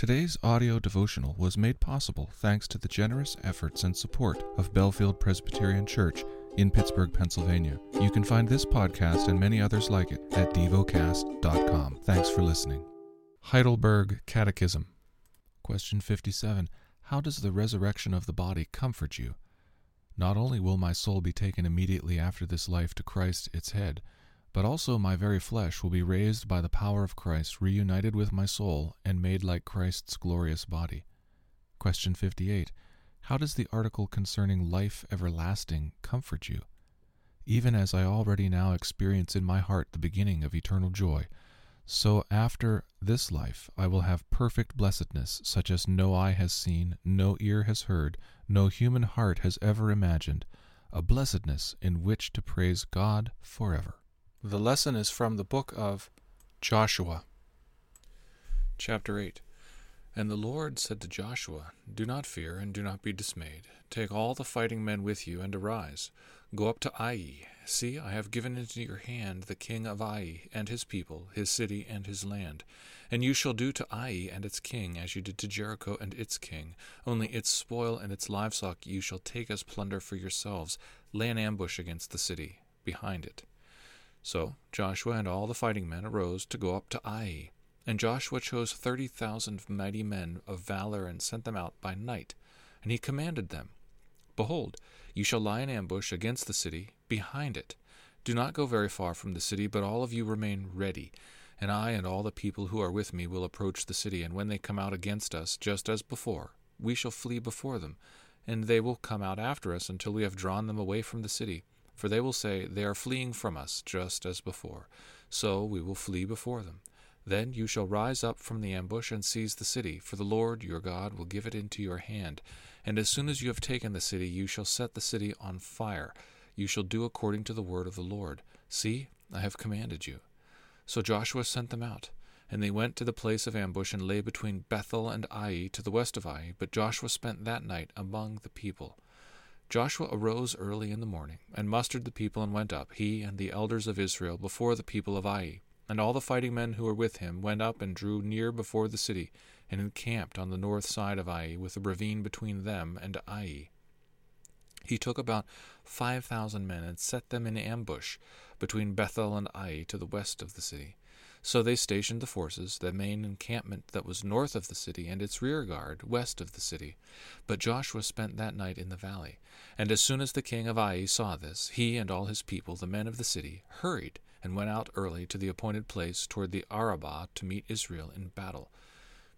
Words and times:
Today's 0.00 0.38
audio 0.42 0.78
devotional 0.78 1.34
was 1.36 1.58
made 1.58 1.78
possible 1.78 2.30
thanks 2.32 2.66
to 2.68 2.78
the 2.78 2.88
generous 2.88 3.36
efforts 3.44 3.84
and 3.84 3.94
support 3.94 4.42
of 4.56 4.72
Bellefield 4.72 5.20
Presbyterian 5.20 5.84
Church 5.84 6.24
in 6.56 6.70
Pittsburgh, 6.70 7.12
Pennsylvania. 7.12 7.78
You 8.00 8.10
can 8.10 8.24
find 8.24 8.48
this 8.48 8.64
podcast 8.64 9.28
and 9.28 9.38
many 9.38 9.60
others 9.60 9.90
like 9.90 10.10
it 10.10 10.22
at 10.32 10.54
devocast.com. 10.54 11.98
Thanks 12.04 12.30
for 12.30 12.40
listening. 12.40 12.82
Heidelberg 13.42 14.22
Catechism. 14.24 14.86
Question 15.62 16.00
57. 16.00 16.70
How 17.02 17.20
does 17.20 17.36
the 17.36 17.52
resurrection 17.52 18.14
of 18.14 18.24
the 18.24 18.32
body 18.32 18.68
comfort 18.72 19.18
you? 19.18 19.34
Not 20.16 20.38
only 20.38 20.60
will 20.60 20.78
my 20.78 20.94
soul 20.94 21.20
be 21.20 21.34
taken 21.34 21.66
immediately 21.66 22.18
after 22.18 22.46
this 22.46 22.70
life 22.70 22.94
to 22.94 23.02
Christ 23.02 23.50
its 23.52 23.72
head, 23.72 24.00
but 24.52 24.64
also 24.64 24.98
my 24.98 25.16
very 25.16 25.38
flesh 25.38 25.82
will 25.82 25.90
be 25.90 26.02
raised 26.02 26.48
by 26.48 26.60
the 26.60 26.68
power 26.68 27.04
of 27.04 27.16
Christ, 27.16 27.60
reunited 27.60 28.16
with 28.16 28.32
my 28.32 28.46
soul, 28.46 28.96
and 29.04 29.22
made 29.22 29.44
like 29.44 29.64
Christ's 29.64 30.16
glorious 30.16 30.64
body. 30.64 31.04
Question 31.78 32.14
58. 32.14 32.72
How 33.22 33.36
does 33.36 33.54
the 33.54 33.68
article 33.72 34.06
concerning 34.06 34.70
life 34.70 35.04
everlasting 35.10 35.92
comfort 36.02 36.48
you? 36.48 36.62
Even 37.46 37.74
as 37.74 37.94
I 37.94 38.04
already 38.04 38.48
now 38.48 38.72
experience 38.72 39.36
in 39.36 39.44
my 39.44 39.60
heart 39.60 39.88
the 39.92 39.98
beginning 39.98 40.42
of 40.42 40.54
eternal 40.54 40.90
joy, 40.90 41.26
so 41.86 42.24
after 42.30 42.84
this 43.00 43.32
life 43.32 43.70
I 43.76 43.86
will 43.86 44.02
have 44.02 44.28
perfect 44.30 44.76
blessedness, 44.76 45.40
such 45.44 45.70
as 45.70 45.88
no 45.88 46.14
eye 46.14 46.32
has 46.32 46.52
seen, 46.52 46.96
no 47.04 47.36
ear 47.40 47.64
has 47.64 47.82
heard, 47.82 48.18
no 48.48 48.68
human 48.68 49.02
heart 49.02 49.40
has 49.40 49.58
ever 49.62 49.90
imagined, 49.90 50.44
a 50.92 51.02
blessedness 51.02 51.76
in 51.80 52.02
which 52.02 52.32
to 52.32 52.42
praise 52.42 52.84
God 52.84 53.32
forever. 53.40 53.99
The 54.42 54.58
lesson 54.58 54.96
is 54.96 55.10
from 55.10 55.36
the 55.36 55.44
book 55.44 55.74
of 55.76 56.08
Joshua, 56.62 57.24
chapter 58.78 59.18
8. 59.18 59.42
And 60.16 60.30
the 60.30 60.34
Lord 60.34 60.78
said 60.78 60.98
to 61.02 61.08
Joshua, 61.08 61.72
Do 61.94 62.06
not 62.06 62.24
fear, 62.24 62.56
and 62.56 62.72
do 62.72 62.82
not 62.82 63.02
be 63.02 63.12
dismayed. 63.12 63.68
Take 63.90 64.10
all 64.10 64.32
the 64.32 64.42
fighting 64.42 64.82
men 64.82 65.02
with 65.02 65.28
you, 65.28 65.42
and 65.42 65.54
arise. 65.54 66.10
Go 66.54 66.68
up 66.68 66.80
to 66.80 66.92
Ai. 66.98 67.48
See, 67.66 67.98
I 67.98 68.12
have 68.12 68.30
given 68.30 68.56
into 68.56 68.80
your 68.80 68.96
hand 68.96 69.42
the 69.42 69.54
king 69.54 69.86
of 69.86 70.00
Ai, 70.00 70.48
and 70.54 70.70
his 70.70 70.84
people, 70.84 71.28
his 71.34 71.50
city, 71.50 71.86
and 71.86 72.06
his 72.06 72.24
land. 72.24 72.64
And 73.10 73.22
you 73.22 73.34
shall 73.34 73.52
do 73.52 73.72
to 73.72 73.86
Ai 73.92 74.30
and 74.32 74.46
its 74.46 74.58
king 74.58 74.96
as 74.96 75.14
you 75.14 75.20
did 75.20 75.36
to 75.36 75.48
Jericho 75.48 75.98
and 76.00 76.14
its 76.14 76.38
king. 76.38 76.76
Only 77.06 77.28
its 77.28 77.50
spoil 77.50 77.98
and 77.98 78.10
its 78.10 78.30
livestock 78.30 78.86
you 78.86 79.02
shall 79.02 79.18
take 79.18 79.50
as 79.50 79.62
plunder 79.62 80.00
for 80.00 80.16
yourselves. 80.16 80.78
Lay 81.12 81.28
an 81.28 81.36
ambush 81.36 81.78
against 81.78 82.10
the 82.10 82.16
city, 82.16 82.60
behind 82.86 83.26
it 83.26 83.44
so 84.22 84.56
Joshua 84.72 85.14
and 85.14 85.26
all 85.26 85.46
the 85.46 85.54
fighting 85.54 85.88
men 85.88 86.04
arose 86.04 86.44
to 86.46 86.58
go 86.58 86.76
up 86.76 86.88
to 86.90 87.00
Ai. 87.04 87.50
And 87.86 87.98
Joshua 87.98 88.40
chose 88.40 88.72
thirty 88.72 89.08
thousand 89.08 89.68
mighty 89.68 90.02
men 90.02 90.40
of 90.46 90.60
valor 90.60 91.06
and 91.06 91.22
sent 91.22 91.44
them 91.44 91.56
out 91.56 91.74
by 91.80 91.94
night. 91.94 92.34
And 92.82 92.92
he 92.92 92.98
commanded 92.98 93.48
them, 93.48 93.70
Behold, 94.36 94.76
you 95.14 95.24
shall 95.24 95.40
lie 95.40 95.60
in 95.60 95.70
ambush 95.70 96.12
against 96.12 96.46
the 96.46 96.52
city, 96.52 96.90
behind 97.08 97.56
it. 97.56 97.74
Do 98.22 98.34
not 98.34 98.52
go 98.52 98.66
very 98.66 98.88
far 98.88 99.14
from 99.14 99.34
the 99.34 99.40
city, 99.40 99.66
but 99.66 99.82
all 99.82 100.02
of 100.02 100.12
you 100.12 100.24
remain 100.24 100.68
ready. 100.72 101.10
And 101.60 101.70
I 101.70 101.90
and 101.90 102.06
all 102.06 102.22
the 102.22 102.30
people 102.30 102.68
who 102.68 102.80
are 102.80 102.90
with 102.90 103.12
me 103.12 103.26
will 103.26 103.44
approach 103.44 103.86
the 103.86 103.94
city, 103.94 104.22
and 104.22 104.34
when 104.34 104.48
they 104.48 104.58
come 104.58 104.78
out 104.78 104.92
against 104.92 105.34
us, 105.34 105.56
just 105.56 105.88
as 105.88 106.02
before, 106.02 106.52
we 106.78 106.94
shall 106.94 107.10
flee 107.10 107.38
before 107.38 107.78
them, 107.78 107.96
and 108.46 108.64
they 108.64 108.80
will 108.80 108.96
come 108.96 109.22
out 109.22 109.38
after 109.38 109.74
us 109.74 109.88
until 109.88 110.12
we 110.12 110.22
have 110.22 110.36
drawn 110.36 110.66
them 110.66 110.78
away 110.78 111.02
from 111.02 111.22
the 111.22 111.28
city 111.28 111.64
for 112.00 112.08
they 112.08 112.20
will 112.20 112.32
say, 112.32 112.64
They 112.64 112.84
are 112.84 112.94
fleeing 112.94 113.34
from 113.34 113.58
us, 113.58 113.82
just 113.84 114.24
as 114.24 114.40
before. 114.40 114.88
So 115.28 115.62
we 115.62 115.82
will 115.82 115.94
flee 115.94 116.24
before 116.24 116.62
them. 116.62 116.80
Then 117.26 117.52
you 117.52 117.66
shall 117.66 117.86
rise 117.86 118.24
up 118.24 118.38
from 118.38 118.62
the 118.62 118.72
ambush 118.72 119.12
and 119.12 119.22
seize 119.22 119.56
the 119.56 119.66
city, 119.66 119.98
for 119.98 120.16
the 120.16 120.24
Lord 120.24 120.64
your 120.64 120.80
God 120.80 121.12
will 121.12 121.26
give 121.26 121.46
it 121.46 121.54
into 121.54 121.82
your 121.82 121.98
hand. 121.98 122.40
And 122.86 122.98
as 122.98 123.10
soon 123.10 123.28
as 123.28 123.42
you 123.42 123.48
have 123.48 123.60
taken 123.60 123.92
the 123.92 124.00
city, 124.00 124.26
you 124.26 124.46
shall 124.46 124.64
set 124.64 124.94
the 124.94 125.02
city 125.02 125.34
on 125.38 125.58
fire. 125.58 126.14
You 126.56 126.66
shall 126.66 126.84
do 126.84 127.04
according 127.04 127.44
to 127.44 127.52
the 127.52 127.60
word 127.60 127.86
of 127.86 127.96
the 127.96 128.00
Lord. 128.00 128.40
See, 128.70 129.08
I 129.30 129.40
have 129.40 129.58
commanded 129.58 130.06
you. 130.06 130.20
So 130.86 131.02
Joshua 131.02 131.44
sent 131.44 131.68
them 131.68 131.82
out. 131.82 132.08
And 132.50 132.62
they 132.62 132.70
went 132.70 132.96
to 132.96 133.04
the 133.04 133.12
place 133.12 133.46
of 133.46 133.54
ambush 133.54 133.92
and 133.92 134.02
lay 134.02 134.22
between 134.22 134.64
Bethel 134.70 135.10
and 135.10 135.26
Ai 135.30 135.68
to 135.74 135.82
the 135.82 135.90
west 135.90 136.16
of 136.16 136.26
Ai. 136.26 136.54
But 136.58 136.72
Joshua 136.72 137.10
spent 137.10 137.44
that 137.44 137.62
night 137.62 137.90
among 137.94 138.40
the 138.42 138.48
people. 138.48 138.96
Joshua 139.70 140.08
arose 140.10 140.56
early 140.56 140.90
in 140.90 140.98
the 140.98 141.06
morning, 141.06 141.38
and 141.54 141.70
mustered 141.70 142.04
the 142.04 142.10
people, 142.10 142.42
and 142.42 142.52
went 142.52 142.72
up, 142.72 142.92
he 142.92 143.22
and 143.22 143.38
the 143.38 143.52
elders 143.52 143.86
of 143.86 144.00
Israel, 144.00 144.36
before 144.36 144.74
the 144.74 144.82
people 144.82 145.16
of 145.16 145.24
Ai. 145.24 145.60
And 145.88 146.00
all 146.00 146.12
the 146.12 146.20
fighting 146.20 146.54
men 146.54 146.72
who 146.72 146.82
were 146.84 146.94
with 146.94 147.18
him 147.18 147.40
went 147.40 147.62
up 147.62 147.80
and 147.80 147.94
drew 147.94 148.20
near 148.20 148.50
before 148.50 148.88
the 148.88 148.98
city, 148.98 149.30
and 149.70 149.80
encamped 149.80 150.40
on 150.40 150.50
the 150.50 150.58
north 150.58 150.84
side 150.84 151.18
of 151.18 151.28
Ai, 151.28 151.56
with 151.56 151.76
a 151.76 151.80
ravine 151.80 152.24
between 152.24 152.64
them 152.64 152.98
and 153.00 153.16
Ai. 153.28 153.68
He 154.84 154.98
took 154.98 155.18
about 155.18 155.46
five 155.84 156.24
thousand 156.24 156.66
men, 156.66 156.82
and 156.82 156.98
set 156.98 157.30
them 157.30 157.46
in 157.46 157.56
ambush 157.56 158.18
between 158.58 158.94
Bethel 158.94 159.36
and 159.36 159.46
Ai 159.54 159.84
to 159.86 159.96
the 159.96 160.04
west 160.06 160.42
of 160.42 160.54
the 160.54 160.62
city. 160.62 160.96
So 161.42 161.62
they 161.62 161.76
stationed 161.76 162.20
the 162.20 162.26
forces, 162.26 162.78
the 162.78 162.92
main 162.92 163.24
encampment 163.24 163.88
that 163.88 164.04
was 164.04 164.22
north 164.22 164.54
of 164.54 164.68
the 164.68 164.74
city, 164.74 165.08
and 165.08 165.22
its 165.22 165.40
rear 165.40 165.64
guard 165.64 166.02
west 166.02 166.40
of 166.40 166.52
the 166.52 166.60
city. 166.60 166.96
But 167.46 167.60
Joshua 167.60 168.02
spent 168.02 168.36
that 168.36 168.54
night 168.54 168.76
in 168.76 168.90
the 168.90 168.96
valley. 168.96 169.38
And 169.78 169.90
as 169.90 170.02
soon 170.02 170.20
as 170.20 170.32
the 170.32 170.42
king 170.42 170.68
of 170.68 170.78
Ai 170.78 171.06
saw 171.06 171.36
this, 171.36 171.68
he 171.70 171.96
and 171.96 172.10
all 172.10 172.26
his 172.26 172.42
people, 172.42 172.76
the 172.76 172.86
men 172.86 173.06
of 173.06 173.16
the 173.16 173.24
city, 173.24 173.62
hurried 173.80 174.20
and 174.42 174.56
went 174.56 174.70
out 174.70 174.90
early 174.94 175.26
to 175.26 175.38
the 175.38 175.48
appointed 175.48 175.88
place 175.88 176.26
toward 176.26 176.52
the 176.52 176.64
Arabah 176.70 177.28
to 177.34 177.44
meet 177.44 177.64
Israel 177.68 178.10
in 178.14 178.28
battle. 178.28 178.70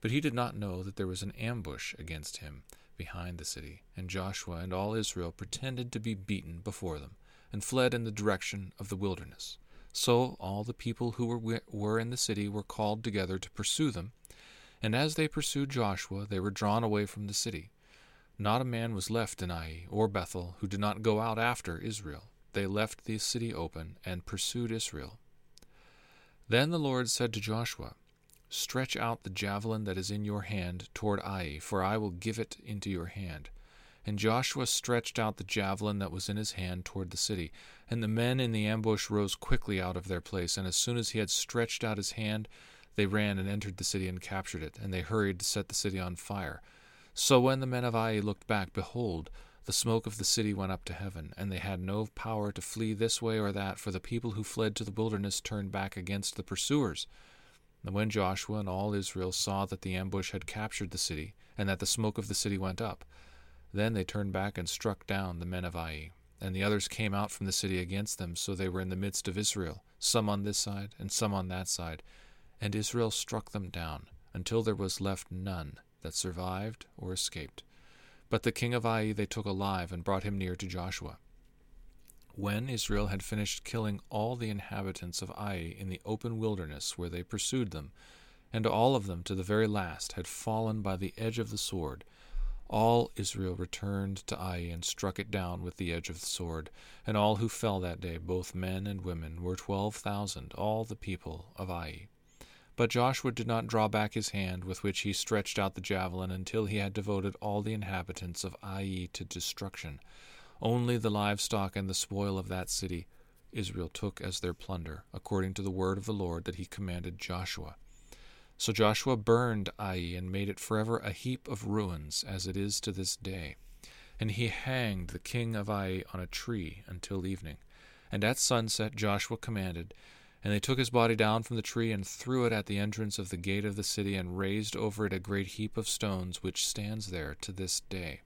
But 0.00 0.10
he 0.10 0.20
did 0.20 0.34
not 0.34 0.56
know 0.56 0.82
that 0.82 0.96
there 0.96 1.06
was 1.06 1.22
an 1.22 1.32
ambush 1.32 1.94
against 1.98 2.38
him 2.38 2.62
behind 2.96 3.38
the 3.38 3.44
city, 3.44 3.82
and 3.96 4.10
Joshua 4.10 4.56
and 4.56 4.72
all 4.72 4.94
Israel 4.94 5.32
pretended 5.32 5.90
to 5.92 6.00
be 6.00 6.14
beaten 6.14 6.60
before 6.62 6.98
them, 6.98 7.16
and 7.52 7.64
fled 7.64 7.94
in 7.94 8.04
the 8.04 8.10
direction 8.10 8.72
of 8.78 8.88
the 8.88 8.96
wilderness. 8.96 9.58
So 9.92 10.36
all 10.40 10.64
the 10.64 10.74
people 10.74 11.12
who 11.12 11.26
were, 11.26 11.62
were 11.70 11.98
in 11.98 12.10
the 12.10 12.16
city 12.16 12.48
were 12.48 12.62
called 12.62 13.04
together 13.04 13.38
to 13.38 13.50
pursue 13.50 13.90
them. 13.90 14.12
And 14.82 14.96
as 14.96 15.14
they 15.14 15.28
pursued 15.28 15.70
Joshua, 15.70 16.26
they 16.28 16.40
were 16.40 16.50
drawn 16.50 16.82
away 16.82 17.06
from 17.06 17.26
the 17.26 17.34
city. 17.34 17.70
Not 18.38 18.62
a 18.62 18.64
man 18.64 18.94
was 18.94 19.10
left 19.10 19.42
in 19.42 19.50
Ai 19.50 19.86
or 19.90 20.08
Bethel 20.08 20.56
who 20.58 20.66
did 20.66 20.80
not 20.80 21.02
go 21.02 21.20
out 21.20 21.38
after 21.38 21.78
Israel. 21.78 22.24
They 22.54 22.66
left 22.66 23.04
the 23.04 23.18
city 23.18 23.54
open 23.54 23.98
and 24.04 24.26
pursued 24.26 24.72
Israel. 24.72 25.18
Then 26.48 26.70
the 26.70 26.78
Lord 26.78 27.08
said 27.08 27.32
to 27.34 27.40
Joshua, 27.40 27.94
Stretch 28.48 28.96
out 28.96 29.22
the 29.22 29.30
javelin 29.30 29.84
that 29.84 29.96
is 29.96 30.10
in 30.10 30.24
your 30.24 30.42
hand 30.42 30.88
toward 30.92 31.20
Ai, 31.20 31.58
for 31.60 31.82
I 31.82 31.96
will 31.96 32.10
give 32.10 32.38
it 32.38 32.58
into 32.64 32.90
your 32.90 33.06
hand. 33.06 33.48
And 34.04 34.18
Joshua 34.18 34.66
stretched 34.66 35.18
out 35.18 35.36
the 35.36 35.44
javelin 35.44 35.98
that 36.00 36.10
was 36.10 36.28
in 36.28 36.36
his 36.36 36.52
hand 36.52 36.84
toward 36.84 37.10
the 37.10 37.16
city. 37.16 37.52
And 37.88 38.02
the 38.02 38.08
men 38.08 38.40
in 38.40 38.52
the 38.52 38.66
ambush 38.66 39.10
rose 39.10 39.34
quickly 39.34 39.80
out 39.80 39.96
of 39.96 40.08
their 40.08 40.20
place. 40.20 40.56
And 40.56 40.66
as 40.66 40.76
soon 40.76 40.96
as 40.96 41.10
he 41.10 41.18
had 41.18 41.30
stretched 41.30 41.84
out 41.84 41.98
his 41.98 42.12
hand, 42.12 42.48
they 42.96 43.06
ran 43.06 43.38
and 43.38 43.48
entered 43.48 43.76
the 43.76 43.84
city 43.84 44.08
and 44.08 44.20
captured 44.20 44.62
it. 44.62 44.78
And 44.82 44.92
they 44.92 45.00
hurried 45.00 45.38
to 45.38 45.44
set 45.44 45.68
the 45.68 45.74
city 45.74 46.00
on 46.00 46.16
fire. 46.16 46.62
So 47.14 47.40
when 47.40 47.60
the 47.60 47.66
men 47.66 47.84
of 47.84 47.94
Ai 47.94 48.18
looked 48.18 48.46
back, 48.46 48.72
behold, 48.72 49.30
the 49.64 49.72
smoke 49.72 50.06
of 50.06 50.18
the 50.18 50.24
city 50.24 50.52
went 50.52 50.72
up 50.72 50.84
to 50.86 50.92
heaven, 50.92 51.32
and 51.36 51.52
they 51.52 51.58
had 51.58 51.78
no 51.78 52.08
power 52.16 52.50
to 52.50 52.60
flee 52.60 52.94
this 52.94 53.22
way 53.22 53.38
or 53.38 53.52
that, 53.52 53.78
for 53.78 53.92
the 53.92 54.00
people 54.00 54.32
who 54.32 54.42
fled 54.42 54.74
to 54.76 54.84
the 54.84 54.90
wilderness 54.90 55.40
turned 55.40 55.70
back 55.70 55.96
against 55.96 56.34
the 56.34 56.42
pursuers. 56.42 57.06
And 57.84 57.94
when 57.94 58.10
Joshua 58.10 58.58
and 58.58 58.68
all 58.68 58.94
Israel 58.94 59.30
saw 59.30 59.64
that 59.66 59.82
the 59.82 59.94
ambush 59.94 60.32
had 60.32 60.46
captured 60.46 60.90
the 60.90 60.98
city, 60.98 61.34
and 61.56 61.68
that 61.68 61.78
the 61.78 61.86
smoke 61.86 62.18
of 62.18 62.26
the 62.26 62.34
city 62.34 62.58
went 62.58 62.80
up, 62.80 63.04
then 63.72 63.94
they 63.94 64.04
turned 64.04 64.32
back 64.32 64.58
and 64.58 64.68
struck 64.68 65.06
down 65.06 65.38
the 65.38 65.46
men 65.46 65.64
of 65.64 65.76
Ai. 65.76 66.10
And 66.40 66.54
the 66.54 66.62
others 66.64 66.88
came 66.88 67.14
out 67.14 67.30
from 67.30 67.46
the 67.46 67.52
city 67.52 67.78
against 67.78 68.18
them, 68.18 68.34
so 68.36 68.54
they 68.54 68.68
were 68.68 68.80
in 68.80 68.88
the 68.88 68.96
midst 68.96 69.28
of 69.28 69.38
Israel, 69.38 69.84
some 69.98 70.28
on 70.28 70.42
this 70.42 70.58
side 70.58 70.94
and 70.98 71.10
some 71.12 71.32
on 71.32 71.48
that 71.48 71.68
side. 71.68 72.02
And 72.60 72.74
Israel 72.74 73.10
struck 73.10 73.50
them 73.50 73.68
down, 73.68 74.08
until 74.34 74.62
there 74.62 74.74
was 74.74 75.00
left 75.00 75.30
none 75.30 75.78
that 76.02 76.14
survived 76.14 76.86
or 76.96 77.12
escaped. 77.12 77.62
But 78.28 78.42
the 78.42 78.52
king 78.52 78.74
of 78.74 78.84
Ai 78.84 79.12
they 79.12 79.26
took 79.26 79.46
alive 79.46 79.92
and 79.92 80.04
brought 80.04 80.24
him 80.24 80.38
near 80.38 80.56
to 80.56 80.66
Joshua. 80.66 81.18
When 82.34 82.68
Israel 82.68 83.08
had 83.08 83.22
finished 83.22 83.62
killing 83.62 84.00
all 84.08 84.36
the 84.36 84.48
inhabitants 84.48 85.20
of 85.22 85.30
Ai 85.32 85.76
in 85.78 85.90
the 85.90 86.00
open 86.04 86.38
wilderness 86.38 86.96
where 86.96 87.10
they 87.10 87.22
pursued 87.22 87.70
them, 87.70 87.92
and 88.52 88.66
all 88.66 88.96
of 88.96 89.06
them 89.06 89.22
to 89.24 89.34
the 89.34 89.42
very 89.42 89.66
last 89.66 90.12
had 90.12 90.26
fallen 90.26 90.82
by 90.82 90.96
the 90.96 91.12
edge 91.16 91.38
of 91.38 91.50
the 91.50 91.58
sword, 91.58 92.04
all 92.72 93.12
Israel 93.16 93.54
returned 93.54 94.16
to 94.26 94.36
Ai 94.36 94.56
and 94.72 94.82
struck 94.82 95.18
it 95.18 95.30
down 95.30 95.62
with 95.62 95.76
the 95.76 95.92
edge 95.92 96.08
of 96.08 96.20
the 96.20 96.26
sword, 96.26 96.70
and 97.06 97.16
all 97.16 97.36
who 97.36 97.48
fell 97.48 97.78
that 97.80 98.00
day, 98.00 98.16
both 98.16 98.54
men 98.54 98.86
and 98.86 99.02
women, 99.02 99.42
were 99.42 99.54
twelve 99.54 99.94
thousand, 99.94 100.54
all 100.54 100.84
the 100.84 100.96
people 100.96 101.52
of 101.56 101.70
Ai. 101.70 102.08
But 102.74 102.88
Joshua 102.88 103.30
did 103.30 103.46
not 103.46 103.66
draw 103.66 103.88
back 103.88 104.14
his 104.14 104.30
hand 104.30 104.64
with 104.64 104.82
which 104.82 105.00
he 105.00 105.12
stretched 105.12 105.58
out 105.58 105.74
the 105.74 105.82
javelin 105.82 106.30
until 106.30 106.64
he 106.64 106.78
had 106.78 106.94
devoted 106.94 107.36
all 107.42 107.60
the 107.60 107.74
inhabitants 107.74 108.42
of 108.42 108.56
Ai 108.62 109.10
to 109.12 109.24
destruction. 109.24 110.00
Only 110.62 110.96
the 110.96 111.10
livestock 111.10 111.76
and 111.76 111.90
the 111.90 111.94
spoil 111.94 112.38
of 112.38 112.48
that 112.48 112.70
city 112.70 113.06
Israel 113.52 113.90
took 113.92 114.22
as 114.22 114.40
their 114.40 114.54
plunder, 114.54 115.04
according 115.12 115.52
to 115.54 115.62
the 115.62 115.70
word 115.70 115.98
of 115.98 116.06
the 116.06 116.14
Lord 116.14 116.44
that 116.44 116.54
he 116.54 116.64
commanded 116.64 117.18
Joshua. 117.18 117.76
So 118.62 118.72
Joshua 118.72 119.16
burned 119.16 119.70
Ai 119.76 120.14
and 120.16 120.30
made 120.30 120.48
it 120.48 120.60
forever 120.60 120.98
a 120.98 121.10
heap 121.10 121.48
of 121.48 121.66
ruins, 121.66 122.24
as 122.24 122.46
it 122.46 122.56
is 122.56 122.80
to 122.82 122.92
this 122.92 123.16
day. 123.16 123.56
And 124.20 124.30
he 124.30 124.46
hanged 124.46 125.08
the 125.08 125.18
king 125.18 125.56
of 125.56 125.68
Ai 125.68 126.04
on 126.14 126.20
a 126.20 126.28
tree 126.28 126.84
until 126.86 127.26
evening. 127.26 127.56
And 128.12 128.22
at 128.22 128.38
sunset 128.38 128.94
Joshua 128.94 129.36
commanded, 129.36 129.94
and 130.44 130.52
they 130.52 130.60
took 130.60 130.78
his 130.78 130.90
body 130.90 131.16
down 131.16 131.42
from 131.42 131.56
the 131.56 131.60
tree 131.60 131.90
and 131.90 132.06
threw 132.06 132.46
it 132.46 132.52
at 132.52 132.66
the 132.66 132.78
entrance 132.78 133.18
of 133.18 133.30
the 133.30 133.36
gate 133.36 133.64
of 133.64 133.74
the 133.74 133.82
city 133.82 134.14
and 134.14 134.38
raised 134.38 134.76
over 134.76 135.06
it 135.06 135.12
a 135.12 135.18
great 135.18 135.48
heap 135.58 135.76
of 135.76 135.88
stones, 135.88 136.44
which 136.44 136.64
stands 136.64 137.08
there 137.08 137.34
to 137.40 137.50
this 137.50 137.80
day. 137.90 138.20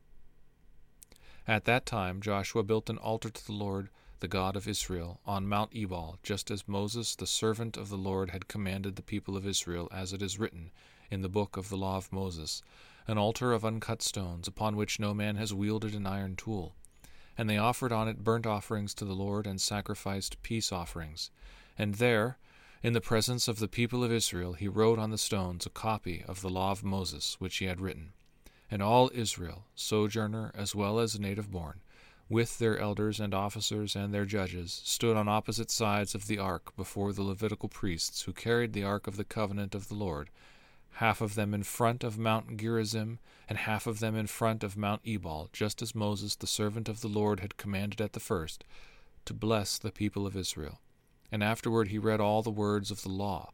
At 1.48 1.64
that 1.64 1.86
time 1.86 2.20
Joshua 2.20 2.62
built 2.62 2.90
an 2.90 2.98
altar 2.98 3.30
to 3.30 3.46
the 3.46 3.52
Lord, 3.52 3.88
the 4.20 4.28
God 4.28 4.56
of 4.56 4.66
Israel, 4.66 5.20
on 5.26 5.48
Mount 5.48 5.74
Ebal, 5.74 6.18
just 6.22 6.50
as 6.50 6.66
Moses, 6.66 7.14
the 7.14 7.26
servant 7.26 7.76
of 7.76 7.88
the 7.88 7.98
Lord, 7.98 8.30
had 8.30 8.48
commanded 8.48 8.96
the 8.96 9.02
people 9.02 9.36
of 9.36 9.46
Israel, 9.46 9.88
as 9.92 10.12
it 10.12 10.22
is 10.22 10.38
written 10.38 10.70
in 11.10 11.22
the 11.22 11.28
book 11.28 11.56
of 11.56 11.68
the 11.68 11.76
law 11.76 11.96
of 11.96 12.12
Moses, 12.12 12.62
an 13.06 13.18
altar 13.18 13.52
of 13.52 13.64
uncut 13.64 14.02
stones, 14.02 14.48
upon 14.48 14.76
which 14.76 14.98
no 14.98 15.12
man 15.12 15.36
has 15.36 15.52
wielded 15.52 15.94
an 15.94 16.06
iron 16.06 16.36
tool. 16.36 16.74
And 17.36 17.48
they 17.48 17.58
offered 17.58 17.92
on 17.92 18.08
it 18.08 18.24
burnt 18.24 18.46
offerings 18.46 18.94
to 18.94 19.04
the 19.04 19.14
Lord, 19.14 19.46
and 19.46 19.60
sacrificed 19.60 20.42
peace 20.42 20.72
offerings. 20.72 21.30
And 21.76 21.96
there, 21.96 22.38
in 22.82 22.92
the 22.92 23.00
presence 23.00 23.48
of 23.48 23.58
the 23.58 23.68
people 23.68 24.02
of 24.02 24.12
Israel, 24.12 24.54
he 24.54 24.68
wrote 24.68 24.98
on 24.98 25.10
the 25.10 25.18
stones 25.18 25.66
a 25.66 25.70
copy 25.70 26.24
of 26.26 26.40
the 26.40 26.50
law 26.50 26.70
of 26.70 26.84
Moses, 26.84 27.36
which 27.38 27.56
he 27.58 27.66
had 27.66 27.80
written 27.80 28.12
and 28.70 28.82
all 28.82 29.10
Israel, 29.14 29.64
sojourner 29.74 30.52
as 30.54 30.74
well 30.74 30.98
as 30.98 31.18
native 31.18 31.50
born, 31.50 31.80
with 32.28 32.58
their 32.58 32.78
elders 32.78 33.20
and 33.20 33.32
officers 33.32 33.94
and 33.94 34.12
their 34.12 34.24
judges, 34.24 34.80
stood 34.84 35.16
on 35.16 35.28
opposite 35.28 35.70
sides 35.70 36.14
of 36.14 36.26
the 36.26 36.38
ark 36.38 36.74
before 36.76 37.12
the 37.12 37.22
Levitical 37.22 37.68
priests 37.68 38.22
who 38.22 38.32
carried 38.32 38.72
the 38.72 38.82
ark 38.82 39.06
of 39.06 39.16
the 39.16 39.24
covenant 39.24 39.74
of 39.74 39.88
the 39.88 39.94
Lord, 39.94 40.28
half 40.94 41.20
of 41.20 41.34
them 41.34 41.54
in 41.54 41.62
front 41.62 42.02
of 42.02 42.18
Mount 42.18 42.56
Gerizim, 42.56 43.18
and 43.48 43.58
half 43.58 43.86
of 43.86 44.00
them 44.00 44.16
in 44.16 44.26
front 44.26 44.64
of 44.64 44.76
Mount 44.76 45.02
Ebal, 45.04 45.50
just 45.52 45.82
as 45.82 45.94
Moses 45.94 46.34
the 46.34 46.46
servant 46.46 46.88
of 46.88 47.00
the 47.00 47.08
Lord 47.08 47.40
had 47.40 47.56
commanded 47.56 48.00
at 48.00 48.12
the 48.12 48.20
first, 48.20 48.64
to 49.24 49.34
bless 49.34 49.78
the 49.78 49.92
people 49.92 50.26
of 50.26 50.36
Israel. 50.36 50.80
And 51.30 51.44
afterward 51.44 51.88
he 51.88 51.98
read 51.98 52.20
all 52.20 52.42
the 52.42 52.50
words 52.50 52.90
of 52.90 53.02
the 53.02 53.08
law, 53.08 53.52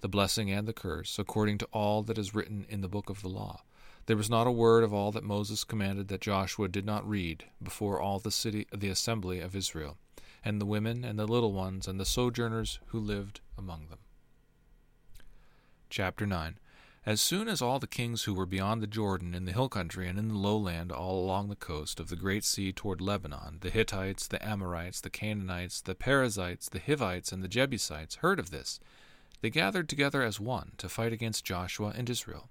the 0.00 0.08
blessing 0.08 0.50
and 0.50 0.66
the 0.66 0.72
curse, 0.72 1.18
according 1.18 1.58
to 1.58 1.68
all 1.72 2.02
that 2.04 2.18
is 2.18 2.34
written 2.34 2.64
in 2.68 2.80
the 2.80 2.88
book 2.88 3.10
of 3.10 3.20
the 3.20 3.28
law. 3.28 3.62
There 4.06 4.16
was 4.16 4.30
not 4.30 4.46
a 4.46 4.52
word 4.52 4.84
of 4.84 4.94
all 4.94 5.10
that 5.12 5.24
Moses 5.24 5.64
commanded 5.64 6.06
that 6.08 6.20
Joshua 6.20 6.68
did 6.68 6.86
not 6.86 7.08
read 7.08 7.46
before 7.60 8.00
all 8.00 8.20
the 8.20 8.30
city 8.30 8.68
the 8.72 8.88
assembly 8.88 9.40
of 9.40 9.56
Israel, 9.56 9.98
and 10.44 10.60
the 10.60 10.66
women 10.66 11.04
and 11.04 11.18
the 11.18 11.26
little 11.26 11.52
ones 11.52 11.88
and 11.88 11.98
the 11.98 12.04
sojourners 12.04 12.78
who 12.86 13.00
lived 13.00 13.40
among 13.58 13.88
them. 13.88 13.98
Chapter 15.90 16.24
9 16.24 16.56
As 17.04 17.20
soon 17.20 17.48
as 17.48 17.60
all 17.60 17.80
the 17.80 17.88
kings 17.88 18.24
who 18.24 18.34
were 18.34 18.46
beyond 18.46 18.80
the 18.80 18.86
Jordan 18.86 19.34
in 19.34 19.44
the 19.44 19.52
hill 19.52 19.68
country 19.68 20.08
and 20.08 20.20
in 20.20 20.28
the 20.28 20.34
lowland 20.34 20.92
all 20.92 21.18
along 21.18 21.48
the 21.48 21.56
coast 21.56 21.98
of 21.98 22.08
the 22.08 22.14
great 22.14 22.44
sea 22.44 22.72
toward 22.72 23.00
Lebanon, 23.00 23.58
the 23.60 23.70
Hittites, 23.70 24.28
the 24.28 24.44
Amorites, 24.46 25.00
the 25.00 25.10
Canaanites, 25.10 25.80
the 25.80 25.96
Perizzites, 25.96 26.68
the 26.68 26.78
Hivites, 26.80 27.32
and 27.32 27.42
the 27.42 27.48
Jebusites, 27.48 28.16
heard 28.16 28.38
of 28.38 28.50
this, 28.50 28.78
they 29.40 29.50
gathered 29.50 29.88
together 29.88 30.22
as 30.22 30.38
one 30.38 30.72
to 30.78 30.88
fight 30.88 31.12
against 31.12 31.44
Joshua 31.44 31.92
and 31.96 32.08
Israel. 32.08 32.50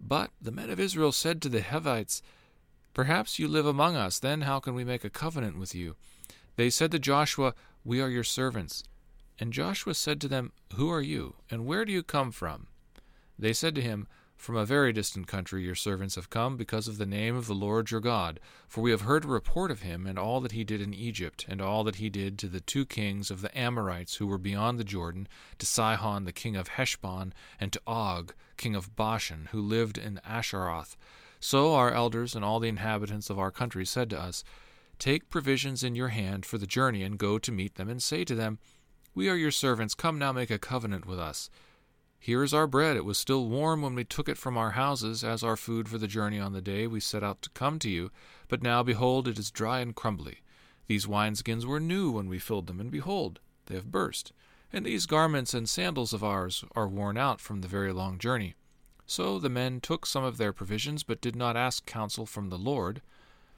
but 0.00 0.30
the 0.40 0.50
men 0.50 0.70
of 0.70 0.80
Israel 0.80 1.12
said 1.12 1.42
to 1.42 1.48
the 1.48 1.62
Hivites, 1.62 2.22
Perhaps 2.94 3.38
you 3.38 3.46
live 3.46 3.66
among 3.66 3.96
us, 3.96 4.18
then 4.18 4.42
how 4.42 4.58
can 4.58 4.74
we 4.74 4.84
make 4.84 5.04
a 5.04 5.10
covenant 5.10 5.58
with 5.58 5.74
you? 5.74 5.96
They 6.56 6.70
said 6.70 6.90
to 6.92 6.98
Joshua, 6.98 7.54
We 7.84 8.00
are 8.00 8.08
your 8.08 8.24
servants. 8.24 8.82
And 9.38 9.52
Joshua 9.52 9.94
said 9.94 10.20
to 10.20 10.28
them, 10.28 10.52
Who 10.74 10.90
are 10.90 11.00
you, 11.00 11.36
and 11.50 11.66
where 11.66 11.84
do 11.84 11.92
you 11.92 12.02
come 12.02 12.32
from? 12.32 12.66
They 13.38 13.52
said 13.52 13.74
to 13.76 13.82
him, 13.82 14.06
from 14.40 14.56
a 14.56 14.64
very 14.64 14.90
distant 14.90 15.26
country 15.26 15.62
your 15.62 15.74
servants 15.74 16.14
have 16.14 16.30
come 16.30 16.56
because 16.56 16.88
of 16.88 16.96
the 16.96 17.04
name 17.04 17.36
of 17.36 17.46
the 17.46 17.54
Lord 17.54 17.90
your 17.90 18.00
God, 18.00 18.40
for 18.66 18.80
we 18.80 18.90
have 18.90 19.02
heard 19.02 19.26
a 19.26 19.28
report 19.28 19.70
of 19.70 19.82
him 19.82 20.06
and 20.06 20.18
all 20.18 20.40
that 20.40 20.52
he 20.52 20.64
did 20.64 20.80
in 20.80 20.94
Egypt, 20.94 21.44
and 21.46 21.60
all 21.60 21.84
that 21.84 21.96
he 21.96 22.08
did 22.08 22.38
to 22.38 22.46
the 22.48 22.60
two 22.60 22.86
kings 22.86 23.30
of 23.30 23.42
the 23.42 23.56
Amorites 23.56 24.14
who 24.14 24.26
were 24.26 24.38
beyond 24.38 24.78
the 24.78 24.84
Jordan, 24.84 25.28
to 25.58 25.66
Sihon 25.66 26.24
the 26.24 26.32
king 26.32 26.56
of 26.56 26.68
Heshbon, 26.68 27.34
and 27.60 27.70
to 27.70 27.82
Og 27.86 28.32
king 28.56 28.74
of 28.74 28.96
Bashan, 28.96 29.50
who 29.52 29.60
lived 29.60 29.98
in 29.98 30.18
Ashtaroth. 30.24 30.96
So 31.38 31.74
our 31.74 31.92
elders 31.92 32.34
and 32.34 32.42
all 32.42 32.60
the 32.60 32.68
inhabitants 32.68 33.28
of 33.28 33.38
our 33.38 33.50
country 33.50 33.84
said 33.84 34.08
to 34.08 34.18
us, 34.18 34.42
Take 34.98 35.28
provisions 35.28 35.84
in 35.84 35.94
your 35.94 36.08
hand 36.08 36.46
for 36.46 36.56
the 36.56 36.66
journey, 36.66 37.02
and 37.02 37.18
go 37.18 37.38
to 37.38 37.52
meet 37.52 37.74
them, 37.74 37.90
and 37.90 38.02
say 38.02 38.24
to 38.24 38.34
them, 38.34 38.58
We 39.14 39.28
are 39.28 39.36
your 39.36 39.50
servants, 39.50 39.94
come 39.94 40.18
now 40.18 40.32
make 40.32 40.50
a 40.50 40.58
covenant 40.58 41.04
with 41.04 41.20
us. 41.20 41.50
Here 42.22 42.42
is 42.42 42.52
our 42.52 42.66
bread. 42.66 42.98
It 42.98 43.06
was 43.06 43.16
still 43.16 43.46
warm 43.46 43.80
when 43.80 43.94
we 43.94 44.04
took 44.04 44.28
it 44.28 44.36
from 44.36 44.58
our 44.58 44.72
houses 44.72 45.24
as 45.24 45.42
our 45.42 45.56
food 45.56 45.88
for 45.88 45.96
the 45.96 46.06
journey 46.06 46.38
on 46.38 46.52
the 46.52 46.60
day 46.60 46.86
we 46.86 47.00
set 47.00 47.24
out 47.24 47.40
to 47.40 47.50
come 47.50 47.78
to 47.78 47.88
you, 47.88 48.10
but 48.46 48.62
now, 48.62 48.82
behold, 48.82 49.26
it 49.26 49.38
is 49.38 49.50
dry 49.50 49.80
and 49.80 49.96
crumbly. 49.96 50.40
These 50.86 51.06
wineskins 51.06 51.64
were 51.64 51.80
new 51.80 52.10
when 52.10 52.28
we 52.28 52.38
filled 52.38 52.66
them, 52.66 52.78
and 52.78 52.90
behold, 52.90 53.40
they 53.66 53.74
have 53.74 53.90
burst. 53.90 54.32
And 54.70 54.84
these 54.84 55.06
garments 55.06 55.54
and 55.54 55.66
sandals 55.66 56.12
of 56.12 56.22
ours 56.22 56.62
are 56.76 56.86
worn 56.86 57.16
out 57.16 57.40
from 57.40 57.62
the 57.62 57.68
very 57.68 57.90
long 57.90 58.18
journey. 58.18 58.54
So 59.06 59.38
the 59.38 59.48
men 59.48 59.80
took 59.80 60.04
some 60.04 60.22
of 60.22 60.36
their 60.36 60.52
provisions, 60.52 61.02
but 61.02 61.22
did 61.22 61.34
not 61.34 61.56
ask 61.56 61.86
counsel 61.86 62.26
from 62.26 62.50
the 62.50 62.58
Lord. 62.58 63.00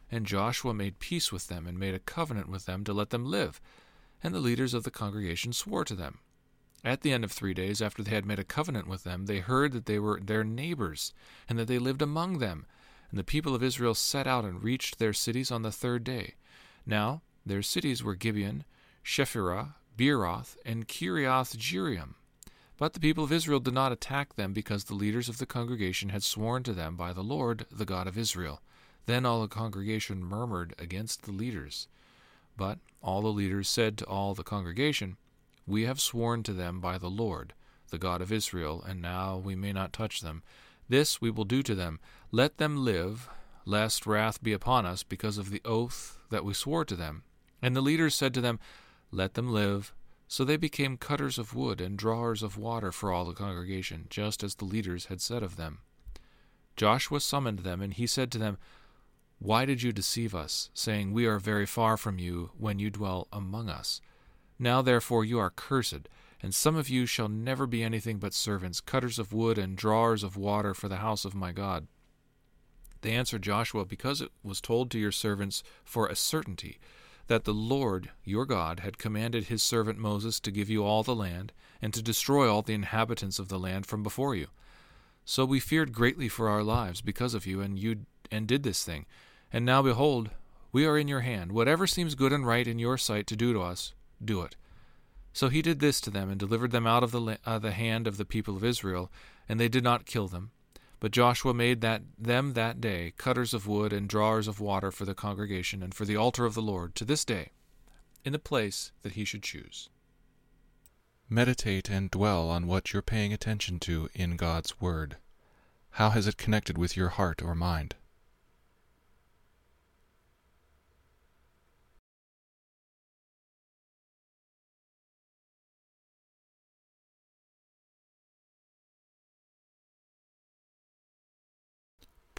And 0.09 0.25
Joshua 0.25 0.73
made 0.73 1.01
peace 1.01 1.33
with 1.33 1.49
them, 1.49 1.67
and 1.67 1.81
made 1.81 1.95
a 1.95 1.99
covenant 1.99 2.49
with 2.49 2.67
them 2.67 2.85
to 2.85 2.93
let 2.93 3.11
them 3.11 3.25
live. 3.25 3.61
And 4.23 4.33
the 4.33 4.39
leaders 4.39 4.73
of 4.73 4.85
the 4.85 4.93
congregation 4.93 5.53
swore 5.53 5.85
to 5.85 5.97
them. 5.97 6.21
At 6.85 7.03
the 7.03 7.13
end 7.13 7.23
of 7.23 7.31
three 7.31 7.55
days, 7.55 7.81
after 7.81 8.03
they 8.03 8.11
had 8.11 8.27
made 8.27 8.41
a 8.41 8.45
covenant 8.45 8.89
with 8.89 9.05
them, 9.05 9.27
they 9.27 9.39
heard 9.39 9.73
that 9.73 9.87
they 9.87 9.99
were 9.99 10.19
their 10.21 10.43
neighbors, 10.43 11.13
and 11.49 11.59
that 11.59 11.69
they 11.69 11.79
lived 11.79 12.03
among 12.03 12.39
them. 12.39 12.67
And 13.11 13.19
the 13.19 13.25
people 13.25 13.55
of 13.55 13.63
Israel 13.63 13.95
set 13.95 14.27
out 14.27 14.45
and 14.45 14.63
reached 14.63 14.99
their 14.99 15.13
cities 15.13 15.51
on 15.51 15.63
the 15.63 15.71
third 15.71 16.03
day. 16.03 16.35
Now 16.85 17.23
their 17.47 17.63
cities 17.63 18.03
were 18.03 18.15
Gibeon, 18.15 18.65
Chephirah, 19.05 19.75
Beeroth, 19.97 20.57
and 20.65 20.89
Kiriath 20.89 21.57
Jearim. 21.57 22.15
But 22.79 22.95
the 22.95 23.01
people 23.01 23.23
of 23.23 23.33
Israel 23.33 23.61
did 23.61 23.75
not 23.75 23.93
attack 23.93 24.35
them 24.35 24.53
because 24.53 24.85
the 24.85 24.95
leaders 24.95 25.29
of 25.29 25.39
the 25.39 25.47
congregation 25.47 26.09
had 26.09 26.25
sworn 26.25 26.63
to 26.65 26.73
them 26.73 26.97
by 26.97 27.13
the 27.13 27.23
Lord, 27.23 27.67
the 27.71 27.85
God 27.85 28.07
of 28.09 28.19
Israel. 28.19 28.61
Then 29.07 29.25
all 29.25 29.43
the 29.43 29.49
congregation 29.49 30.25
murmured 30.25 30.75
against 30.79 31.23
the 31.23 31.33
leaders. 31.33 31.87
But 32.57 32.79
all 33.01 33.21
the 33.21 33.29
leaders 33.29 33.69
said 33.69 33.99
to 33.99 34.07
all 34.07 34.35
the 34.35 34.43
congregation, 34.43 35.17
we 35.67 35.85
have 35.85 36.01
sworn 36.01 36.43
to 36.45 36.53
them 36.53 36.81
by 36.81 36.99
the 36.99 37.11
Lord, 37.11 37.55
the 37.91 37.99
God 37.99 38.21
of 38.21 38.33
Israel, 38.33 38.83
and 38.87 39.01
now 39.01 39.37
we 39.37 39.55
may 39.55 39.73
not 39.73 39.93
touch 39.93 40.21
them. 40.21 40.43
This 40.89 41.21
we 41.21 41.31
will 41.31 41.45
do 41.45 41.63
to 41.63 41.75
them. 41.75 42.01
Let 42.31 42.59
them 42.59 42.85
live, 42.85 43.29
lest 43.65 44.07
wrath 44.07 44.43
be 44.43 44.53
upon 44.53 44.87
us 44.87 45.03
because 45.03 45.39
of 45.39 45.51
the 45.51 45.63
oath 45.65 46.19
that 46.31 46.45
we 46.45 46.55
swore 46.55 46.85
to 46.85 46.97
them. 46.97 47.23
And 47.61 47.77
the 47.77 47.81
leaders 47.81 48.15
said 48.15 48.35
to 48.35 48.41
them, 48.41 48.59
Let 49.11 49.35
them 49.35 49.53
live. 49.53 49.95
So 50.27 50.45
they 50.45 50.57
became 50.57 50.97
cutters 50.97 51.39
of 51.39 51.55
wood 51.55 51.81
and 51.81 51.99
drawers 51.99 52.43
of 52.43 52.57
water 52.57 52.91
for 52.91 53.13
all 53.13 53.27
the 53.27 53.35
congregation, 53.35 54.07
just 54.09 54.43
as 54.43 54.55
the 54.55 54.65
leaders 54.65 55.07
had 55.07 55.21
said 55.21 55.43
of 55.43 55.57
them. 55.57 55.79
Joshua 56.75 57.21
summoned 57.21 57.61
them, 57.61 57.83
and 57.83 57.93
he 57.93 58.07
said 58.07 58.33
to 58.33 58.39
them, 58.39 58.57
Why 59.39 59.67
did 59.67 59.83
you 59.83 59.93
deceive 59.93 60.35
us, 60.35 60.71
saying, 60.73 61.13
We 61.13 61.27
are 61.27 61.39
very 61.39 61.67
far 61.67 61.97
from 61.97 62.19
you, 62.19 62.51
when 62.57 62.79
you 62.79 62.91
dwell 62.91 63.29
among 63.31 63.69
us? 63.69 64.01
Now 64.63 64.81
therefore 64.81 65.25
you 65.25 65.41
are 65.41 65.51
cursed, 65.51 66.09
and 66.41 66.55
some 66.55 66.77
of 66.77 66.89
you 66.89 67.05
shall 67.05 67.27
never 67.27 67.67
be 67.67 67.83
anything 67.83 68.19
but 68.19 68.33
servants, 68.33 68.81
cutters 68.81 69.19
of 69.19 69.33
wood 69.33 69.59
and 69.59 69.77
drawers 69.77 70.23
of 70.23 70.37
water 70.37 70.73
for 70.73 70.87
the 70.89 70.99
house 70.99 71.25
of 71.25 71.35
my 71.35 71.51
God. 71.51 71.89
They 73.01 73.11
answered 73.11 73.43
Joshua, 73.43 73.85
Because 73.85 74.21
it 74.21 74.31
was 74.45 74.61
told 74.61 74.89
to 74.93 75.01
your 75.01 75.11
servants 75.11 75.65
for 75.83 76.07
a 76.07 76.15
certainty 76.15 76.79
that 77.27 77.43
the 77.43 77.53
Lord 77.53 78.11
your 78.23 78.47
God 78.47 78.79
had 78.79 78.99
commanded 78.99 79.47
his 79.47 79.65
servant 79.65 79.99
Moses 79.99 80.39
to 80.39 80.53
give 80.53 80.71
you 80.71 80.85
all 80.85 81.03
the 81.03 81.13
land, 81.13 81.53
and 81.83 81.93
to 81.93 82.01
destroy 82.01 82.49
all 82.49 82.63
the 82.63 82.73
inhabitants 82.73 83.41
of 83.41 83.49
the 83.49 83.59
land 83.59 83.85
from 83.85 84.05
before 84.05 84.37
you. 84.37 84.47
So 85.25 85.45
we 85.45 85.59
feared 85.59 85.93
greatly 85.93 86.29
for 86.29 86.49
our 86.49 86.63
lives 86.63 87.01
because 87.01 87.35
of 87.35 87.47
you, 87.47 87.61
and 87.61 87.81
you 87.81 88.07
and 88.31 88.47
did 88.47 88.63
this 88.63 88.85
thing. 88.85 89.07
And 89.53 89.65
now 89.65 89.83
behold, 89.83 90.31
we 90.71 90.87
are 90.87 90.97
in 90.97 91.09
your 91.09 91.23
hand. 91.23 91.51
Whatever 91.51 91.89
seems 91.89 92.15
good 92.15 92.33
and 92.33 92.47
right 92.47 92.69
in 92.69 92.79
your 92.79 92.97
sight 92.97 93.27
to 93.27 93.35
do 93.35 93.53
to 93.53 93.61
us, 93.61 93.93
do 94.27 94.43
it. 94.43 94.57
So 95.33 95.49
he 95.49 95.63
did 95.63 95.81
this 95.81 96.01
to 96.03 96.11
them, 96.11 96.29
and 96.31 96.39
delivered 96.39 96.73
them 96.73 96.87
out 96.87 97.03
of 97.03 97.11
the, 97.11 97.39
uh, 97.47 97.59
the 97.59 97.73
hand 97.73 98.07
of 98.07 98.17
the 98.17 98.25
people 98.25 98.57
of 98.57 98.65
Israel, 98.65 99.11
and 99.49 99.59
they 99.59 99.69
did 99.69 99.83
not 99.83 100.07
kill 100.07 100.29
them. 100.29 100.51
But 101.01 101.11
Joshua 101.11 101.53
made 101.53 101.81
that 101.81 102.03
them 102.19 102.53
that 102.53 102.81
day 102.81 103.13
cutters 103.17 103.53
of 103.53 103.67
wood 103.67 103.93
and 103.93 104.09
drawers 104.09 104.47
of 104.47 104.61
water 104.61 104.93
for 104.93 105.05
the 105.05 105.15
congregation 105.15 105.83
and 105.83 105.95
for 105.95 106.05
the 106.05 106.17
altar 106.17 106.45
of 106.45 106.55
the 106.55 106.63
Lord 106.63 106.95
to 106.95 107.05
this 107.05 107.25
day, 107.25 107.51
in 108.25 108.33
the 108.33 108.39
place 108.39 108.93
that 109.03 109.13
he 109.13 109.25
should 109.25 109.43
choose. 109.43 109.89
Meditate 111.29 111.89
and 111.89 112.11
dwell 112.11 112.51
on 112.51 112.67
what 112.67 112.93
you're 112.93 113.03
paying 113.03 113.33
attention 113.33 113.81
to 113.81 114.09
in 114.15 114.37
God's 114.37 114.81
Word. 114.81 115.17
How 115.93 116.11
has 116.11 116.27
it 116.27 116.37
connected 116.37 116.77
with 116.79 116.97
your 116.97 117.09
heart 117.09 117.43
or 117.43 117.55
mind? 117.55 117.97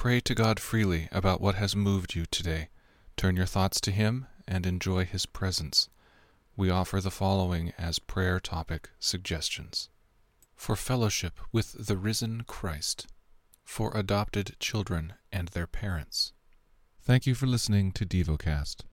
Pray 0.04 0.20
to 0.20 0.36
God 0.36 0.60
freely 0.60 1.08
about 1.14 1.40
what 1.40 1.56
has 1.56 1.78
moved 1.78 2.14
you 2.14 2.26
today. 2.26 2.68
Turn 3.16 3.38
your 3.38 3.46
thoughts 3.46 3.80
to 3.80 3.90
Him 3.90 4.28
and 4.46 4.66
enjoy 4.66 5.06
His 5.06 5.26
presence. 5.26 5.88
We 6.58 6.70
offer 6.70 7.00
the 7.00 7.10
following 7.10 7.72
as 7.78 8.00
prayer 8.00 8.42
topic 8.42 8.90
suggestions 9.00 9.88
for 10.58 10.76
fellowship 10.76 11.40
with 11.54 11.88
the 11.88 11.96
risen 11.96 12.44
Christ, 12.46 13.08
for 13.64 13.96
adopted 13.96 14.58
children 14.60 15.14
and 15.32 15.48
their 15.48 15.68
parents. 15.68 16.34
Thank 17.02 17.26
you 17.26 17.34
for 17.34 17.48
listening 17.48 17.94
to 17.94 18.06
DevoCast. 18.06 18.82